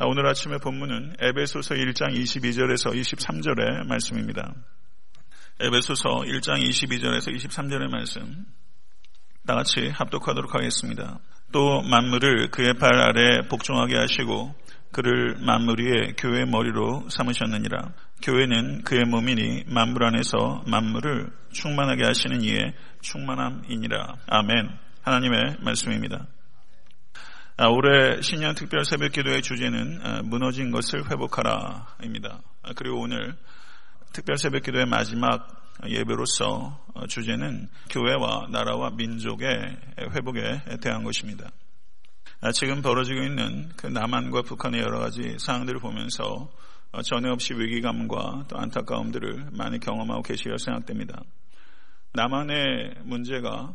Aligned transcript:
오늘 0.00 0.26
아침의 0.26 0.60
본문은 0.60 1.16
에베소서 1.18 1.74
1장 1.74 2.14
22절에서 2.14 2.94
23절의 2.94 3.84
말씀입니다. 3.88 4.54
에베소서 5.58 6.08
1장 6.24 6.62
22절에서 6.62 7.34
23절의 7.34 7.90
말씀 7.90 8.44
다 9.44 9.54
같이 9.54 9.88
합독하도록 9.88 10.54
하겠습니다. 10.54 11.18
또 11.50 11.82
만물을 11.82 12.50
그의 12.52 12.74
발 12.74 12.94
아래 12.94 13.48
복종하게 13.48 13.96
하시고 13.96 14.54
그를 14.92 15.36
만물 15.40 15.80
위에 15.80 16.12
교회의 16.16 16.46
머리로 16.46 17.08
삼으셨느니라. 17.08 17.92
교회는 18.22 18.84
그의 18.84 19.04
몸이니 19.04 19.64
만물 19.66 20.04
안에서 20.04 20.62
만물을 20.66 21.28
충만하게 21.50 22.04
하시는 22.04 22.40
이의 22.42 22.72
충만함이니라. 23.00 24.16
아멘. 24.28 24.68
하나님의 25.02 25.56
말씀입니다. 25.60 26.26
아, 27.60 27.66
올해 27.66 28.22
신년 28.22 28.54
특별 28.54 28.84
새벽 28.84 29.10
기도의 29.10 29.42
주제는 29.42 30.00
아, 30.04 30.22
무너진 30.22 30.70
것을 30.70 31.10
회복하라입니다. 31.10 32.40
아, 32.62 32.72
그리고 32.76 33.00
오늘 33.00 33.34
특별 34.12 34.36
새벽 34.36 34.62
기도의 34.62 34.86
마지막 34.86 35.48
예배로서 35.84 36.86
어, 36.94 37.06
주제는 37.08 37.66
교회와 37.90 38.46
나라와 38.52 38.90
민족의 38.90 39.76
회복에 39.98 40.78
대한 40.80 41.02
것입니다. 41.02 41.50
지금 42.54 42.80
벌어지고 42.80 43.24
있는 43.24 43.70
그 43.76 43.88
남한과 43.88 44.42
북한의 44.42 44.80
여러 44.80 45.00
가지 45.00 45.34
상황들을 45.40 45.80
보면서 45.80 46.48
어, 46.92 47.02
전에 47.02 47.28
없이 47.28 47.54
위기감과 47.54 48.44
또 48.48 48.56
안타까움들을 48.56 49.48
많이 49.50 49.80
경험하고 49.80 50.22
계시리라 50.22 50.58
생각됩니다. 50.58 51.22
남한의 52.12 52.98
문제가 53.02 53.74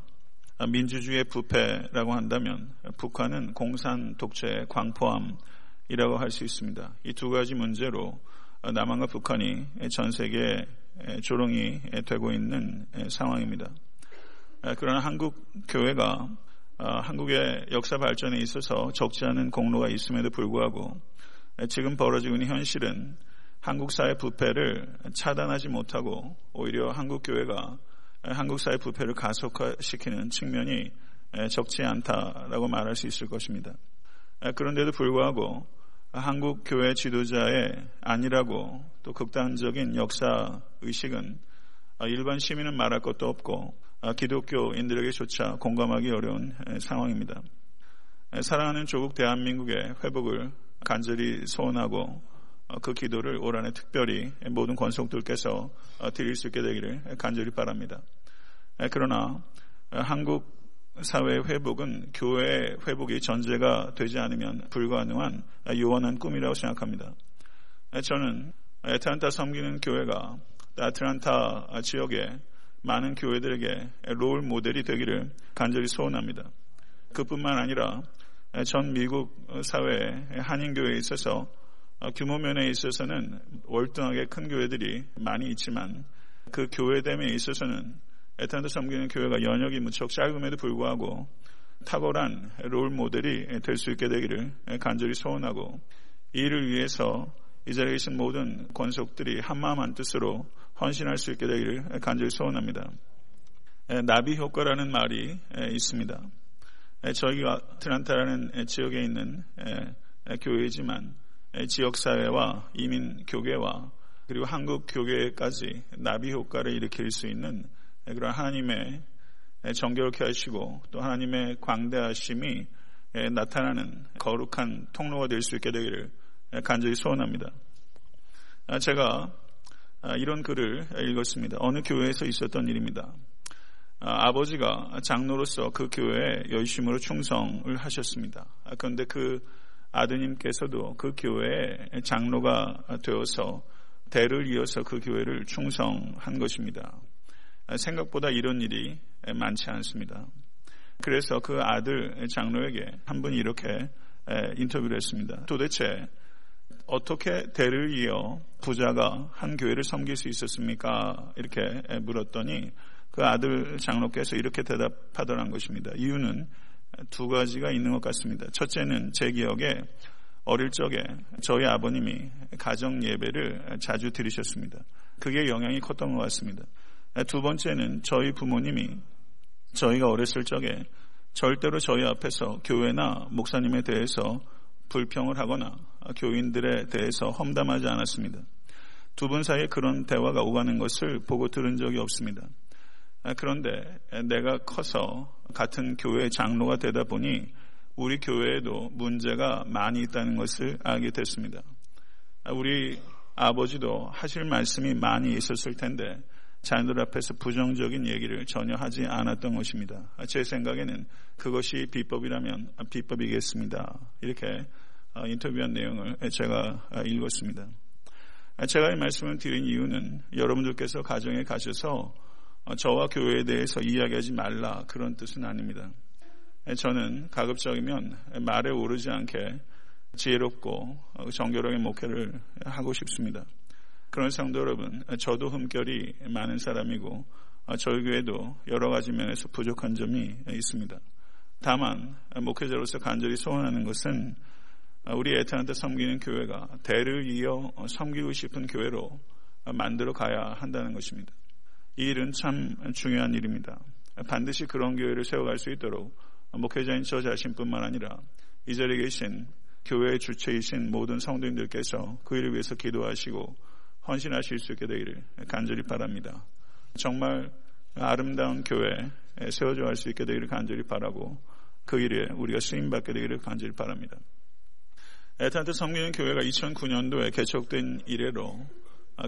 민주주의의 0.67 1.23
부패라고 1.25 2.13
한다면 2.13 2.73
북한은 2.97 3.53
공산 3.53 4.15
독재 4.15 4.65
광포함이라고 4.69 6.17
할 6.17 6.31
수 6.31 6.43
있습니다. 6.43 6.93
이 7.03 7.13
두 7.13 7.29
가지 7.29 7.55
문제로 7.55 8.19
남한과 8.61 9.07
북한이 9.07 9.65
전 9.91 10.11
세계 10.11 10.65
조롱이 11.21 11.81
되고 12.05 12.31
있는 12.31 12.85
상황입니다. 13.09 13.69
그러나 14.77 14.99
한국 14.99 15.35
교회가 15.67 16.29
한국의 16.77 17.67
역사 17.71 17.97
발전에 17.97 18.37
있어서 18.37 18.91
적지 18.93 19.25
않은 19.25 19.51
공로가 19.51 19.89
있음에도 19.89 20.29
불구하고 20.29 20.99
지금 21.69 21.97
벌어지고 21.97 22.35
있는 22.35 22.47
현실은 22.47 23.17
한국 23.59 23.91
사회 23.91 24.15
부패를 24.15 24.97
차단하지 25.13 25.69
못하고 25.69 26.35
오히려 26.53 26.91
한국 26.91 27.21
교회가 27.23 27.77
한국 28.23 28.59
사회 28.59 28.77
부패를 28.77 29.13
가속화시키는 29.13 30.29
측면이 30.29 30.91
적지 31.49 31.83
않다라고 31.83 32.67
말할 32.67 32.95
수 32.95 33.07
있을 33.07 33.27
것입니다. 33.27 33.73
그런데도 34.55 34.91
불구하고 34.91 35.67
한국 36.11 36.63
교회 36.65 36.93
지도자의 36.93 37.87
아니라고 38.01 38.83
또 39.03 39.13
극단적인 39.13 39.95
역사 39.95 40.61
의식은 40.81 41.39
일반 42.07 42.39
시민은 42.39 42.77
말할 42.77 43.01
것도 43.01 43.27
없고 43.27 43.73
기독교인들에게조차 44.15 45.55
공감하기 45.59 46.09
어려운 46.11 46.55
상황입니다. 46.79 47.41
사랑하는 48.41 48.85
조국 48.85 49.15
대한민국의 49.15 49.95
회복을 50.03 50.51
간절히 50.85 51.45
소원하고 51.47 52.21
그 52.81 52.93
기도를 52.93 53.37
올 53.37 53.55
한해 53.55 53.71
특별히 53.71 54.31
모든 54.49 54.75
권속들께서 54.75 55.69
드릴 56.13 56.35
수 56.35 56.47
있게 56.47 56.61
되기를 56.61 57.15
간절히 57.17 57.51
바랍니다. 57.51 58.01
그러나 58.91 59.43
한국 59.91 60.51
사회의 61.01 61.43
회복은 61.43 62.11
교회의 62.13 62.77
회복이 62.87 63.19
전제가 63.21 63.93
되지 63.95 64.19
않으면 64.19 64.67
불가능한 64.69 65.43
요원한 65.77 66.19
꿈이라고 66.19 66.53
생각합니다. 66.53 67.13
저는 68.03 68.53
애틀란타 68.85 69.29
섬기는 69.29 69.79
교회가 69.79 70.37
아틀란타 70.77 71.81
지역에 71.83 72.39
많은 72.81 73.15
교회들에게 73.15 73.89
롤 74.15 74.41
모델이 74.41 74.83
되기를 74.83 75.31
간절히 75.55 75.87
소원합니다. 75.87 76.49
그뿐만 77.13 77.57
아니라 77.57 78.01
전 78.65 78.93
미국 78.93 79.47
사회의 79.63 80.25
한인교회에 80.39 80.97
있어서 80.97 81.47
규모 82.11 82.37
면에 82.37 82.67
있어서는 82.69 83.39
월등하게 83.65 84.25
큰 84.25 84.47
교회들이 84.47 85.03
많이 85.15 85.49
있지만 85.49 86.03
그 86.51 86.67
교회됨에 86.71 87.27
있어서는 87.33 87.95
에탄드 88.39 88.67
섬기는 88.67 89.07
교회가 89.07 89.41
연역이 89.41 89.79
무척 89.79 90.09
짧음에도 90.09 90.57
불구하고 90.57 91.27
탁월한 91.85 92.51
롤 92.63 92.89
모델이 92.89 93.61
될 93.61 93.77
수 93.77 93.91
있게 93.91 94.09
되기를 94.09 94.53
간절히 94.79 95.13
소원하고 95.13 95.79
이를 96.33 96.67
위해서 96.69 97.33
이 97.67 97.73
자리에 97.73 97.93
계신 97.93 98.17
모든 98.17 98.67
권속들이 98.73 99.39
한마음 99.39 99.79
한뜻으로 99.79 100.45
헌신할 100.81 101.17
수 101.17 101.31
있게 101.31 101.47
되기를 101.47 101.99
간절히 102.01 102.29
소원합니다. 102.29 102.91
나비 104.05 104.35
효과라는 104.35 104.91
말이 104.91 105.39
있습니다. 105.71 106.21
저희가 107.13 107.59
트란타라는 107.79 108.65
지역에 108.65 109.01
있는 109.03 109.43
교회이지만 110.41 111.13
지역사회와 111.67 112.69
이민 112.73 113.25
교계와 113.27 113.91
그리고 114.27 114.45
한국 114.45 114.85
교계까지 114.87 115.83
나비 115.97 116.31
효과를 116.31 116.73
일으킬 116.73 117.11
수 117.11 117.27
있는 117.27 117.65
그런 118.05 118.31
하나님의 118.31 119.03
정결케 119.75 120.23
하시고 120.25 120.81
또 120.91 121.01
하나님의 121.01 121.57
광대하심이 121.61 122.67
나타나는 123.31 124.05
거룩한 124.19 124.87
통로가 124.93 125.27
될 125.27 125.41
수 125.41 125.55
있게 125.55 125.71
되기를 125.71 126.11
간절히 126.63 126.95
소원합니다. 126.95 127.51
아, 128.67 128.79
제가 128.79 129.31
아, 130.01 130.15
이런 130.15 130.43
글을 130.43 130.87
읽었습니다. 131.09 131.57
어느 131.59 131.81
교회에서 131.81 132.25
있었던 132.25 132.67
일입니다. 132.67 133.13
아, 133.99 134.27
아버지가 134.27 134.99
장로로서 135.03 135.69
그 135.69 135.87
교회에 135.91 136.43
열심으로 136.51 136.97
충성을 136.97 137.75
하셨습니다. 137.77 138.45
그런데 138.77 139.05
그 139.05 139.39
아드님께서도 139.93 140.95
그 140.97 141.13
교회에 141.15 142.01
장로가 142.03 142.99
되어서 143.03 143.63
대를 144.09 144.47
이어서 144.53 144.83
그 144.83 144.99
교회를 144.99 145.45
충성한 145.45 146.39
것입니다. 146.39 146.99
생각보다 147.77 148.29
이런 148.29 148.61
일이 148.61 148.99
많지 149.33 149.69
않습니다. 149.69 150.27
그래서 151.01 151.39
그 151.39 151.59
아들 151.61 152.27
장로에게 152.27 152.85
한 153.05 153.21
분이 153.21 153.37
이렇게 153.37 153.89
인터뷰를 154.57 154.97
했습니다. 154.97 155.45
도대체 155.45 156.07
어떻게 156.85 157.51
대를 157.53 157.97
이어 157.97 158.41
부자가 158.61 159.29
한 159.31 159.57
교회를 159.57 159.83
섬길 159.83 160.15
수 160.15 160.27
있었습니까? 160.27 161.33
이렇게 161.35 161.61
물었더니 162.01 162.71
그 163.11 163.23
아들 163.23 163.77
장로께서 163.77 164.35
이렇게 164.35 164.63
대답하더란 164.63 165.51
것입니다. 165.51 165.91
이유는 165.95 166.47
두 167.09 167.27
가지가 167.27 167.71
있는 167.71 167.91
것 167.91 168.01
같습니다. 168.01 168.45
첫째는 168.51 169.11
제 169.13 169.31
기억에 169.31 169.81
어릴 170.45 170.69
적에 170.71 170.97
저희 171.41 171.65
아버님이 171.65 172.29
가정 172.57 173.03
예배를 173.03 173.77
자주 173.81 174.11
들으셨습니다. 174.11 174.79
그게 175.19 175.47
영향이 175.47 175.79
컸던 175.79 176.13
것 176.15 176.21
같습니다. 176.23 176.63
두 177.27 177.41
번째는 177.41 178.01
저희 178.03 178.31
부모님이 178.33 178.97
저희가 179.73 180.07
어렸을 180.07 180.43
적에 180.43 180.83
절대로 181.33 181.79
저희 181.79 182.03
앞에서 182.05 182.59
교회나 182.63 183.27
목사님에 183.31 183.81
대해서 183.81 184.41
불평을 184.89 185.37
하거나 185.39 185.77
교인들에 186.15 186.87
대해서 186.87 187.29
험담하지 187.31 187.87
않았습니다. 187.87 188.39
두 189.15 189.27
분 189.27 189.43
사이에 189.43 189.67
그런 189.67 190.05
대화가 190.05 190.41
오가는 190.41 190.77
것을 190.79 191.19
보고 191.19 191.47
들은 191.47 191.77
적이 191.77 191.99
없습니다. 191.99 192.47
그런데 193.37 193.99
내가 194.25 194.57
커서 194.59 195.33
같은 195.53 195.95
교회 195.95 196.29
장로가 196.29 196.77
되다 196.77 197.03
보니 197.03 197.47
우리 197.95 198.19
교회에도 198.19 198.89
문제가 198.93 199.63
많이 199.67 200.01
있다는 200.01 200.35
것을 200.35 200.77
알게 200.83 201.11
됐습니다. 201.11 201.61
우리 202.51 202.99
아버지도 203.35 204.09
하실 204.11 204.43
말씀이 204.45 204.93
많이 204.93 205.33
있었을 205.33 205.75
텐데 205.75 206.19
자녀들 206.63 206.99
앞에서 207.01 207.33
부정적인 207.35 208.07
얘기를 208.07 208.45
전혀 208.45 208.75
하지 208.75 209.05
않았던 209.05 209.55
것입니다. 209.55 210.09
제 210.27 210.43
생각에는 210.43 211.05
그것이 211.37 211.87
비법이라면 211.91 212.73
비법이겠습니다. 212.89 213.99
이렇게 214.21 214.65
어, 215.13 215.27
인터뷰한 215.27 215.73
내용을 215.73 216.17
제가 216.31 216.89
읽었습니다. 217.05 217.67
제가 218.67 218.91
이 218.91 218.95
말씀을 218.95 219.37
드린 219.37 219.65
이유는 219.65 220.21
여러분들께서 220.35 221.01
가정에 221.01 221.43
가셔서 221.43 222.13
저와 222.77 223.07
교회에 223.07 223.43
대해서 223.43 223.81
이야기하지 223.81 224.33
말라 224.33 224.83
그런 224.87 225.15
뜻은 225.15 225.43
아닙니다. 225.43 225.91
저는 226.77 227.29
가급적이면 227.29 228.17
말에 228.41 228.71
오르지 228.71 229.09
않게 229.09 229.59
지혜롭고 230.15 230.97
정결하게 231.33 231.77
목회를 231.77 232.39
하고 232.65 232.93
싶습니다. 232.93 233.45
그런 234.09 234.29
성도 234.29 234.59
여러분, 234.59 235.03
저도 235.19 235.49
흠결이 235.49 236.13
많은 236.29 236.57
사람이고 236.57 237.25
저희 237.79 238.03
교회도 238.03 238.57
여러 238.67 238.89
가지 238.89 239.11
면에서 239.11 239.49
부족한 239.49 239.95
점이 239.95 240.35
있습니다. 240.47 240.99
다만 241.61 242.15
목회자로서 242.41 242.99
간절히 242.99 243.35
소원하는 243.35 243.83
것은 243.83 244.35
우리 245.15 245.37
애타한테 245.39 245.73
섬기는 245.73 246.19
교회가 246.19 246.69
대를 246.83 247.29
이어 247.29 247.71
섬기고 247.87 248.31
싶은 248.31 248.67
교회로 248.67 249.19
만들어 249.73 250.13
가야 250.13 250.55
한다는 250.57 250.93
것입니다. 250.93 251.33
이 251.95 252.05
일은 252.05 252.31
참 252.31 252.75
중요한 252.93 253.33
일입니다. 253.33 253.79
반드시 254.27 254.65
그런 254.65 254.95
교회를 254.95 255.23
세워갈 255.23 255.57
수 255.57 255.71
있도록 255.71 256.15
목회자인 256.51 257.03
저 257.03 257.21
자신뿐만 257.21 257.83
아니라 257.83 258.17
이 258.67 258.75
자리에 258.75 258.97
계신 258.97 259.47
교회의 259.85 260.19
주체이신 260.19 260.91
모든 260.91 261.19
성도님들께서 261.19 262.19
그 262.23 262.37
일을 262.37 262.53
위해서 262.53 262.75
기도하시고 262.75 263.55
헌신하실 264.07 264.59
수 264.59 264.73
있게 264.73 264.87
되기를 264.87 265.23
간절히 265.47 265.83
바랍니다. 265.83 266.45
정말 266.97 267.51
아름다운 267.95 268.63
교회 268.63 269.11
세워져 269.49 269.83
갈 269.83 269.95
수 269.95 270.09
있게 270.09 270.25
되기를 270.25 270.47
간절히 270.47 270.83
바라고 270.83 271.37
그 271.85 271.99
일에 271.99 272.31
우리가 272.33 272.59
쓰임받게 272.59 273.13
되기를 273.13 273.39
간절히 273.39 273.73
바랍니다. 273.73 274.17
에탄트 275.39 275.73
성경는 275.73 276.11
교회가 276.11 276.41
2009년도에 276.41 277.33
개척된 277.33 278.01
이래로 278.05 278.65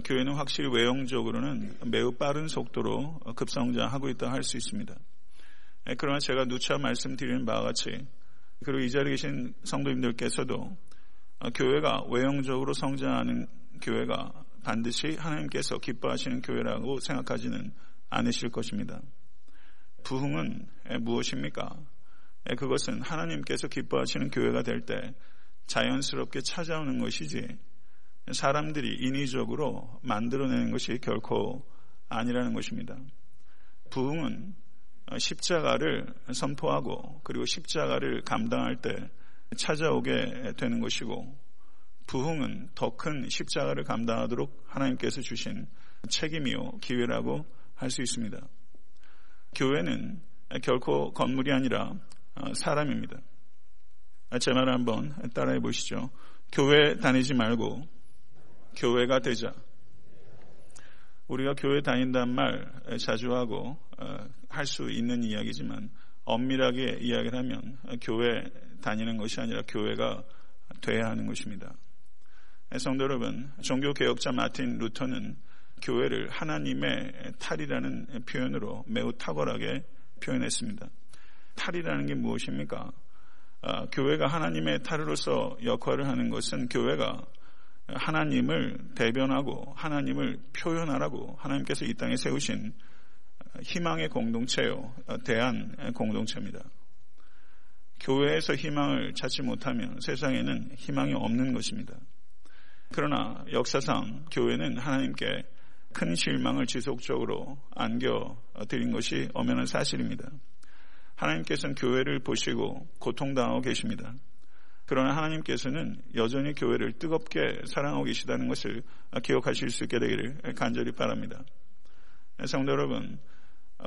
교회는 0.04 0.34
확실히 0.34 0.68
외형적으로는 0.70 1.78
매우 1.86 2.12
빠른 2.12 2.48
속도로 2.48 3.20
급성장하고 3.36 4.08
있다 4.10 4.30
할 4.32 4.42
수 4.42 4.56
있습니다. 4.56 4.94
그러나 5.98 6.18
제가 6.18 6.44
누차 6.46 6.78
말씀드리는 6.78 7.44
바와 7.44 7.62
같이 7.62 8.06
그리고 8.64 8.80
이 8.80 8.90
자리에 8.90 9.12
계신 9.12 9.54
성도님들께서도 9.64 10.76
교회가 11.54 12.04
외형적으로 12.10 12.72
성장하는 12.72 13.46
교회가 13.82 14.32
반드시 14.64 15.16
하나님께서 15.16 15.78
기뻐하시는 15.78 16.42
교회라고 16.42 16.98
생각하지는 16.98 17.72
않으실 18.10 18.48
것입니다. 18.50 19.00
부흥은 20.02 20.66
무엇입니까? 21.00 21.76
그것은 22.58 23.02
하나님께서 23.02 23.68
기뻐하시는 23.68 24.30
교회가 24.30 24.62
될 24.62 24.84
때 24.84 25.14
자연스럽게 25.66 26.40
찾아오는 26.40 26.98
것이지 27.00 27.46
사람들이 28.32 28.96
인위적으로 29.00 30.00
만들어내는 30.02 30.70
것이 30.72 30.98
결코 31.00 31.64
아니라는 32.08 32.54
것입니다. 32.54 32.96
부흥은 33.90 34.54
십자가를 35.18 36.06
선포하고 36.32 37.20
그리고 37.22 37.44
십자가를 37.44 38.22
감당할 38.22 38.80
때 38.80 38.90
찾아오게 39.56 40.54
되는 40.56 40.80
것이고 40.80 41.38
부흥은 42.06 42.70
더 42.74 42.96
큰 42.96 43.28
십자가를 43.28 43.84
감당하도록 43.84 44.64
하나님께서 44.68 45.20
주신 45.20 45.66
책임이요 46.08 46.78
기회라고 46.80 47.44
할 47.74 47.90
수 47.90 48.02
있습니다. 48.02 48.38
교회는 49.54 50.20
결코 50.62 51.12
건물이 51.12 51.52
아니라 51.52 51.92
어, 52.34 52.54
사람입니다. 52.54 53.18
제 54.40 54.52
말을 54.52 54.72
한번 54.72 55.14
따라해 55.34 55.60
보시죠. 55.60 56.10
교회 56.52 56.96
다니지 56.96 57.34
말고 57.34 57.95
교회가 58.76 59.20
되자. 59.20 59.52
우리가 61.28 61.54
교회 61.54 61.80
다닌다는 61.80 62.34
말 62.34 62.70
자주 62.98 63.34
하고 63.34 63.76
어, 63.98 64.18
할수 64.48 64.90
있는 64.90 65.24
이야기지만 65.24 65.90
엄밀하게 66.24 66.98
이야기를 67.00 67.38
하면 67.38 67.78
교회 68.00 68.44
다니는 68.82 69.16
것이 69.16 69.40
아니라 69.40 69.62
교회가 69.66 70.22
돼야 70.80 71.06
하는 71.06 71.26
것입니다. 71.26 71.72
성도 72.78 73.04
여러분, 73.04 73.50
종교개혁자 73.62 74.32
마틴 74.32 74.78
루터는 74.78 75.36
교회를 75.82 76.28
하나님의 76.30 77.34
탈이라는 77.38 78.24
표현으로 78.26 78.84
매우 78.86 79.12
탁월하게 79.12 79.84
표현했습니다. 80.22 80.88
탈이라는 81.54 82.06
게 82.06 82.14
무엇입니까? 82.14 82.90
아, 83.62 83.86
교회가 83.86 84.26
하나님의 84.26 84.82
탈으로서 84.82 85.56
역할을 85.64 86.06
하는 86.08 86.28
것은 86.30 86.68
교회가 86.68 87.24
하나님을 87.88 88.78
대변하고 88.94 89.72
하나님을 89.76 90.38
표현하라고 90.52 91.36
하나님께서 91.38 91.84
이 91.84 91.94
땅에 91.94 92.16
세우신 92.16 92.72
희망의 93.62 94.08
공동체요, 94.08 94.94
대한 95.24 95.74
공동체입니다. 95.94 96.60
교회에서 98.00 98.54
희망을 98.54 99.14
찾지 99.14 99.42
못하면 99.42 99.98
세상에는 100.00 100.72
희망이 100.76 101.14
없는 101.14 101.54
것입니다. 101.54 101.94
그러나 102.92 103.44
역사상 103.52 104.26
교회는 104.30 104.78
하나님께 104.78 105.44
큰 105.92 106.14
실망을 106.14 106.66
지속적으로 106.66 107.58
안겨드린 107.74 108.92
것이 108.92 109.28
엄연한 109.32 109.66
사실입니다. 109.66 110.30
하나님께서는 111.14 111.74
교회를 111.74 112.18
보시고 112.18 112.86
고통당하고 112.98 113.62
계십니다. 113.62 114.12
그러나 114.86 115.16
하나님께서는 115.16 116.00
여전히 116.14 116.54
교회를 116.54 116.92
뜨겁게 116.92 117.62
사랑하고 117.66 118.04
계시다는 118.04 118.48
것을 118.48 118.82
기억하실 119.22 119.70
수 119.70 119.84
있게 119.84 119.98
되기를 119.98 120.54
간절히 120.54 120.92
바랍니다. 120.92 121.42
성도 122.46 122.72
여러분, 122.72 123.18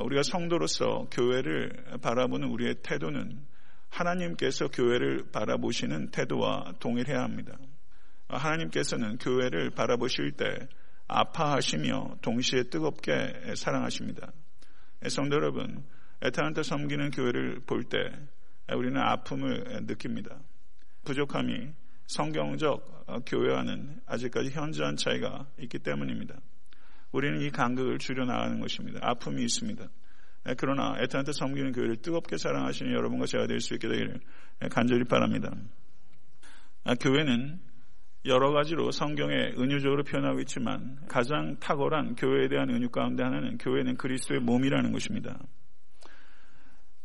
우리가 0.02 0.24
성도로서 0.24 1.08
교회를 1.12 2.00
바라보는 2.02 2.50
우리의 2.50 2.76
태도는 2.84 3.46
하나님께서 3.90 4.68
교회를 4.68 5.32
바라보시는 5.32 6.12
태도와 6.12 6.74
동일해야 6.80 7.24
합니다. 7.24 7.58
하나님께서는 8.28 9.18
교회를 9.18 9.72
바라보실 9.72 10.34
때 10.34 10.68
아파하시며 11.08 12.18
동시에 12.22 12.64
뜨겁게 12.64 13.56
사랑하십니다. 13.56 14.32
성도 15.08 15.38
여러분, 15.38 15.84
에타한테 16.22 16.64
섬기는 16.64 17.12
교회를 17.12 17.62
볼 17.66 17.86
때 17.86 17.98
우리는 18.76 19.00
아픔을 19.02 19.86
느낍니다. 19.88 20.38
부족함이 21.06 21.70
성경적 22.08 23.24
교회와는 23.26 24.02
아직까지 24.06 24.52
현저한 24.52 24.96
차이가 24.96 25.48
있기 25.60 25.80
때문입니다. 25.80 26.36
우리는 27.12 27.42
이 27.42 27.50
간극을 27.50 27.98
줄여나가는 27.98 28.60
것입니다. 28.60 29.00
아픔이 29.02 29.44
있습니다. 29.44 29.88
그러나 30.58 30.96
에타한테 31.00 31.32
섬기는 31.32 31.72
교회를 31.72 31.98
뜨겁게 31.98 32.38
사랑하시는 32.38 32.92
여러분과 32.94 33.26
제가 33.26 33.48
될 33.48 33.60
수 33.60 33.74
있게 33.74 33.88
되기를 33.88 34.20
간절히 34.72 35.04
바랍니다. 35.04 35.52
교회는 37.00 37.60
여러 38.26 38.52
가지로 38.52 38.92
성경에 38.92 39.54
은유적으로 39.58 40.04
표현하고 40.04 40.40
있지만 40.42 41.00
가장 41.08 41.58
탁월한 41.60 42.16
교회에 42.16 42.48
대한 42.48 42.70
은유 42.70 42.90
가운데 42.90 43.24
하나는 43.24 43.58
교회는 43.58 43.98
그리스도의 43.98 44.42
몸이라는 44.42 44.92
것입니다. 44.92 45.40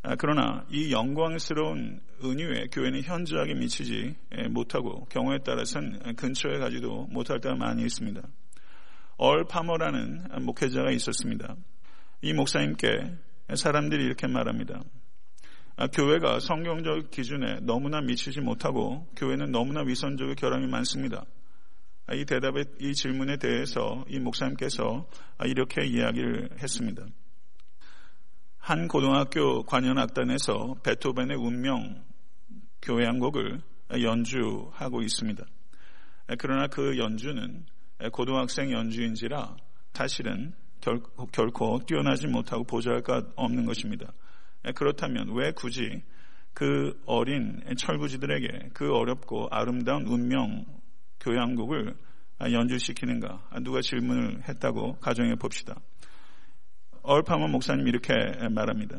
아, 0.06 0.16
그러나 0.16 0.66
이 0.70 0.92
영광스러운 0.92 1.98
은유에 2.22 2.66
교회는 2.70 3.02
현저하게 3.02 3.54
미치지 3.54 4.14
못하고 4.50 5.06
경우에 5.06 5.38
따라서는 5.38 6.14
근처에 6.16 6.58
가지도 6.58 7.06
못할 7.10 7.40
때가 7.40 7.54
많이 7.54 7.82
있습니다. 7.84 8.20
얼 9.16 9.46
파머라는 9.46 10.44
목회자가 10.44 10.90
있었습니다. 10.90 11.56
이 12.20 12.34
목사님께 12.34 13.14
사람들이 13.54 14.04
이렇게 14.04 14.26
말합니다. 14.26 14.82
아, 15.76 15.86
교회가 15.86 16.38
성경적 16.38 17.10
기준에 17.10 17.60
너무나 17.62 18.02
미치지 18.02 18.42
못하고 18.42 19.08
교회는 19.16 19.52
너무나 19.52 19.80
위선적인 19.80 20.34
결함이 20.34 20.66
많습니다. 20.66 21.24
아, 22.06 22.14
이 22.14 22.26
대답에 22.26 22.64
이 22.78 22.92
질문에 22.92 23.38
대해서 23.38 24.04
이 24.10 24.18
목사님께서 24.18 25.08
아, 25.38 25.46
이렇게 25.46 25.86
이야기를 25.86 26.58
했습니다. 26.62 27.06
한 28.64 28.88
고등학교 28.88 29.62
관현악단에서 29.64 30.76
베토벤의 30.82 31.36
운명 31.36 32.02
교회 32.80 33.04
한 33.04 33.18
곡을 33.18 33.60
연주하고 34.00 35.02
있습니다. 35.02 35.44
그러나 36.38 36.66
그 36.68 36.96
연주는 36.96 37.66
고등학생 38.10 38.72
연주인지라 38.72 39.54
사실은 39.92 40.54
결코 41.30 41.78
뛰어나지 41.86 42.26
못하고 42.26 42.64
보잘할 42.64 43.02
것 43.02 43.26
없는 43.36 43.66
것입니다. 43.66 44.14
예, 44.66 44.72
그렇다면 44.72 45.34
왜 45.36 45.52
굳이 45.52 46.02
그 46.54 46.98
어린 47.04 47.62
철부지들에게 47.76 48.70
그 48.72 48.94
어렵고 48.94 49.48
아름다운 49.50 50.06
운명 50.06 50.64
교양곡을 51.20 51.94
연주시키는가? 52.40 53.50
누가 53.60 53.82
질문을 53.82 54.48
했다고 54.48 55.00
가정해 55.00 55.34
봅시다. 55.34 55.76
얼파먼 57.04 57.50
목사님 57.50 57.86
이렇게 57.86 58.14
말합니다. 58.48 58.98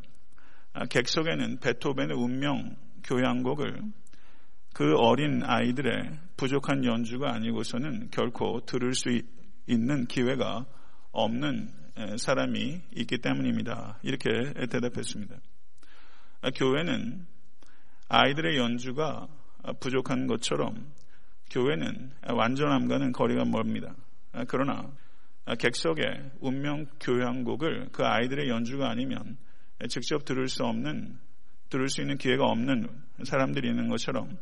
아, 0.74 0.85
객석에는 0.85 1.59
베토벤의 1.59 2.15
운명 2.15 2.75
교향곡을 3.03 3.81
그 4.75 4.95
어린 4.97 5.41
아이들의 5.43 6.12
부족한 6.38 6.85
연주가 6.85 7.33
아니고서는 7.33 8.09
결코 8.12 8.62
들을 8.65 8.93
수 8.93 9.09
있는 9.65 10.05
기회가 10.05 10.65
없는 11.13 11.69
사람이 12.17 12.81
있기 12.95 13.17
때문입니다. 13.19 13.97
이렇게 14.03 14.29
대답했습니다. 14.69 15.35
아, 16.41 16.50
교회는 16.51 17.25
아이들의 18.07 18.57
연주가 18.57 19.27
부족한 19.79 20.27
것처럼 20.27 20.93
교회는 21.50 22.12
완전함과는 22.29 23.13
거리가 23.13 23.45
멀습니다. 23.45 23.95
아, 24.31 24.45
그러나 24.47 24.91
객석의 25.60 26.32
운명 26.40 26.88
교향곡을 27.00 27.90
그 27.92 28.04
아이들의 28.04 28.50
연주가 28.50 28.90
아니면 28.90 29.38
직접 29.90 30.25
들을 30.25 30.48
수 30.48 30.64
없는 30.64 31.20
들을 31.70 31.90
수 31.90 32.02
있는 32.02 32.18
기회가 32.18 32.46
없는 32.46 32.88
사람들이 33.24 33.68
있는 33.68 33.90
것처럼 33.90 34.38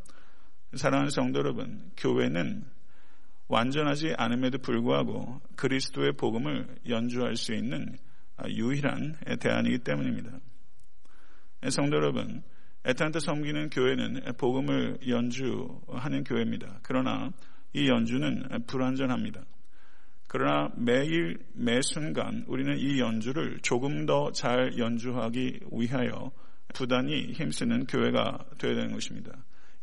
사랑하는 0.76 1.10
성도 1.10 1.40
여러분, 1.40 1.92
교회는 1.98 2.64
완전하지 3.48 4.16
않음에도 4.18 4.58
불구하고 4.58 5.42
그리스도의 5.56 6.14
복음을 6.14 6.68
연주할 6.90 7.36
수 7.36 7.54
있는 7.54 7.98
유일한 8.50 9.16
대안이기 9.40 9.80
때문입니다. 9.80 10.32
성도 11.70 11.98
여러분, 11.98 12.42
에탄타 12.86 13.20
섬기는 13.20 13.70
교회는 13.70 14.34
복음을 14.38 14.98
연주하는 15.08 16.24
교회입니다. 16.24 16.80
그러나 16.82 17.32
이 17.74 17.88
연주는 17.88 18.66
불완전합니다. 18.66 19.44
그러나 20.34 20.72
매일 20.76 21.38
매 21.54 21.80
순간 21.84 22.44
우리는 22.48 22.76
이 22.80 23.00
연주를 23.00 23.60
조금 23.62 24.08
더 24.08 24.32
잘 24.32 24.80
연주하기 24.80 25.60
위하여 25.72 26.32
부단히 26.74 27.34
힘쓰는 27.34 27.86
교회가 27.86 28.44
되어야 28.58 28.74
되는 28.74 28.94
것입니다. 28.94 29.32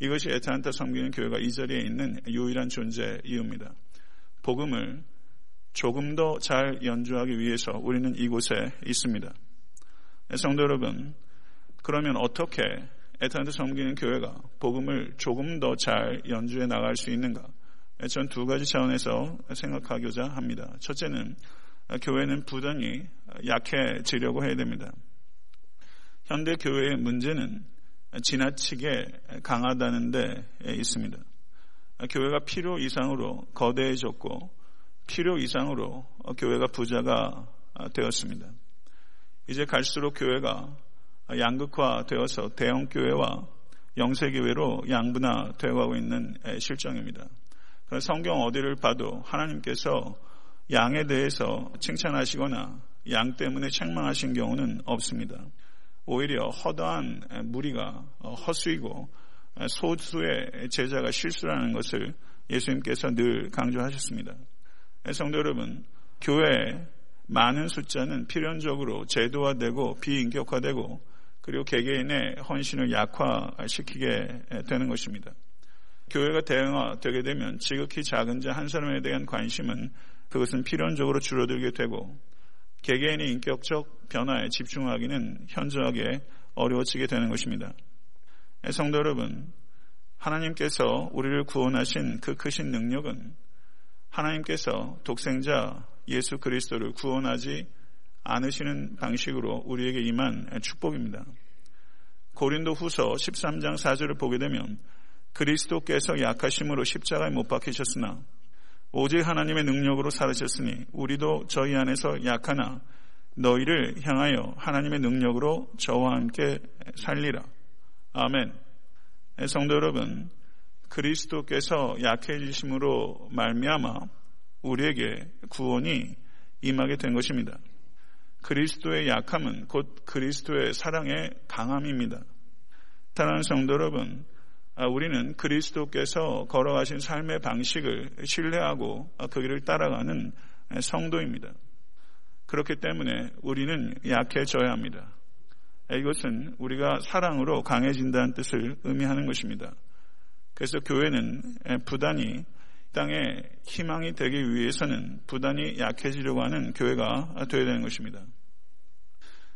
이것이 0.00 0.28
에탄타 0.28 0.72
섬기는 0.72 1.12
교회가 1.12 1.38
이 1.38 1.52
자리에 1.52 1.82
있는 1.82 2.18
유일한 2.26 2.68
존재 2.68 3.20
이유입니다. 3.24 3.72
복음을 4.42 5.04
조금 5.72 6.16
더 6.16 6.40
잘 6.40 6.80
연주하기 6.82 7.38
위해서 7.38 7.70
우리는 7.80 8.12
이곳에 8.16 8.72
있습니다. 8.84 9.32
성도 10.34 10.64
여러분, 10.64 11.14
그러면 11.84 12.16
어떻게 12.16 12.62
에탄트 13.20 13.52
섬기는 13.52 13.94
교회가 13.94 14.34
복음을 14.58 15.14
조금 15.16 15.60
더 15.60 15.76
잘 15.76 16.22
연주해 16.28 16.66
나갈 16.66 16.96
수 16.96 17.10
있는가? 17.10 17.46
전 18.08 18.28
두 18.28 18.46
가지 18.46 18.64
차원에서 18.64 19.38
생각하고자 19.52 20.24
합니다. 20.24 20.74
첫째는 20.80 21.36
교회는 22.02 22.44
부단히 22.44 23.06
약해지려고 23.46 24.44
해야 24.44 24.54
됩니다. 24.54 24.92
현대 26.24 26.54
교회의 26.54 26.96
문제는 26.96 27.64
지나치게 28.22 29.06
강하다는 29.42 30.10
데 30.12 30.48
있습니다. 30.64 31.18
교회가 32.10 32.40
필요 32.46 32.78
이상으로 32.78 33.46
거대해졌고 33.54 34.50
필요 35.06 35.36
이상으로 35.38 36.06
교회가 36.38 36.68
부자가 36.68 37.46
되었습니다. 37.94 38.46
이제 39.48 39.64
갈수록 39.64 40.12
교회가 40.12 40.76
양극화되어서 41.36 42.50
대형 42.54 42.86
교회와 42.86 43.46
영세 43.96 44.30
교회로 44.30 44.84
양분화되어 44.88 45.74
가고 45.74 45.96
있는 45.96 46.36
실정입니다. 46.60 47.26
성경 47.98 48.42
어디를 48.42 48.76
봐도 48.76 49.22
하나님께서 49.24 50.16
양에 50.70 51.04
대해서 51.04 51.72
칭찬하시거나 51.80 52.80
양 53.10 53.36
때문에 53.36 53.68
책망하신 53.70 54.34
경우는 54.34 54.82
없습니다. 54.84 55.44
오히려 56.06 56.48
허다한 56.48 57.22
무리가 57.44 58.04
허수이고 58.46 59.08
소수의 59.68 60.68
제자가 60.70 61.10
실수라는 61.10 61.72
것을 61.72 62.14
예수님께서 62.50 63.10
늘 63.10 63.50
강조하셨습니다. 63.50 64.34
성도 65.12 65.38
여러분, 65.38 65.84
교회 66.20 66.86
많은 67.26 67.68
숫자는 67.68 68.26
필연적으로 68.26 69.06
제도화되고 69.06 70.00
비인격화되고 70.00 71.00
그리고 71.40 71.64
개개인의 71.64 72.36
헌신을 72.48 72.92
약화시키게 72.92 74.42
되는 74.68 74.88
것입니다. 74.88 75.32
교회가 76.10 76.42
대응화되게 76.42 77.22
되면 77.22 77.58
지극히 77.58 78.02
작은 78.02 78.40
자 78.40 78.52
한 78.52 78.68
사람에 78.68 79.00
대한 79.00 79.26
관심은 79.26 79.92
그것은 80.28 80.64
필연적으로 80.64 81.20
줄어들게 81.20 81.70
되고 81.72 82.18
개개인의 82.82 83.30
인격적 83.32 84.08
변화에 84.08 84.48
집중하기는 84.48 85.46
현저하게 85.48 86.20
어려워지게 86.54 87.06
되는 87.06 87.28
것입니다. 87.28 87.72
성도 88.70 88.98
여러분, 88.98 89.52
하나님께서 90.18 91.10
우리를 91.12 91.44
구원하신 91.44 92.20
그 92.20 92.34
크신 92.34 92.70
능력은 92.70 93.34
하나님께서 94.10 94.98
독생자 95.04 95.86
예수 96.08 96.38
그리스도를 96.38 96.92
구원하지 96.92 97.66
않으시는 98.24 98.96
방식으로 98.96 99.62
우리에게 99.64 100.00
임한 100.00 100.60
축복입니다. 100.62 101.24
고린도 102.34 102.72
후서 102.72 103.12
13장 103.12 103.74
4절을 103.74 104.18
보게 104.18 104.38
되면 104.38 104.78
그리스도께서 105.32 106.20
약하심으로 106.20 106.84
십자가에 106.84 107.30
못 107.30 107.48
박히셨으나 107.48 108.22
오직 108.92 109.26
하나님의 109.26 109.64
능력으로 109.64 110.10
살으셨으니 110.10 110.86
우리도 110.92 111.46
저희 111.48 111.76
안에서 111.76 112.24
약하나 112.24 112.80
너희를 113.36 113.96
향하여 114.02 114.54
하나님의 114.56 115.00
능력으로 115.00 115.70
저와 115.78 116.16
함께 116.16 116.58
살리라. 116.96 117.44
아멘. 118.12 118.52
성도 119.46 119.74
여러분, 119.74 120.30
그리스도께서 120.88 121.96
약해지심으로 122.02 123.28
말미암아 123.30 123.94
우리에게 124.62 125.30
구원이 125.48 126.16
임하게 126.62 126.96
된 126.96 127.14
것입니다. 127.14 127.58
그리스도의 128.42 129.08
약함은 129.08 129.68
곧 129.68 130.04
그리스도의 130.04 130.74
사랑의 130.74 131.30
강함입니다. 131.46 132.22
사랑하는 133.14 133.42
성도 133.42 133.74
여러분, 133.74 134.24
아, 134.24 134.39
우리는 134.76 135.34
그리스도께서 135.36 136.46
걸어가신 136.48 137.00
삶의 137.00 137.40
방식을 137.40 138.10
신뢰하고 138.24 139.10
그 139.30 139.40
길을 139.40 139.60
따라가는 139.62 140.32
성도입니다. 140.80 141.52
그렇기 142.46 142.76
때문에 142.76 143.30
우리는 143.42 143.94
약해져야 144.06 144.70
합니다. 144.70 145.12
이것은 145.92 146.54
우리가 146.58 147.00
사랑으로 147.00 147.62
강해진다는 147.62 148.34
뜻을 148.34 148.76
의미하는 148.84 149.26
것입니다. 149.26 149.74
그래서 150.54 150.78
교회는 150.80 151.42
부단히 151.84 152.44
땅에 152.92 153.42
희망이 153.64 154.14
되기 154.14 154.36
위해서는 154.52 155.20
부단히 155.26 155.78
약해지려고 155.78 156.42
하는 156.42 156.72
교회가 156.72 157.46
되어야 157.48 157.64
되는 157.64 157.82
것입니다. 157.82 158.24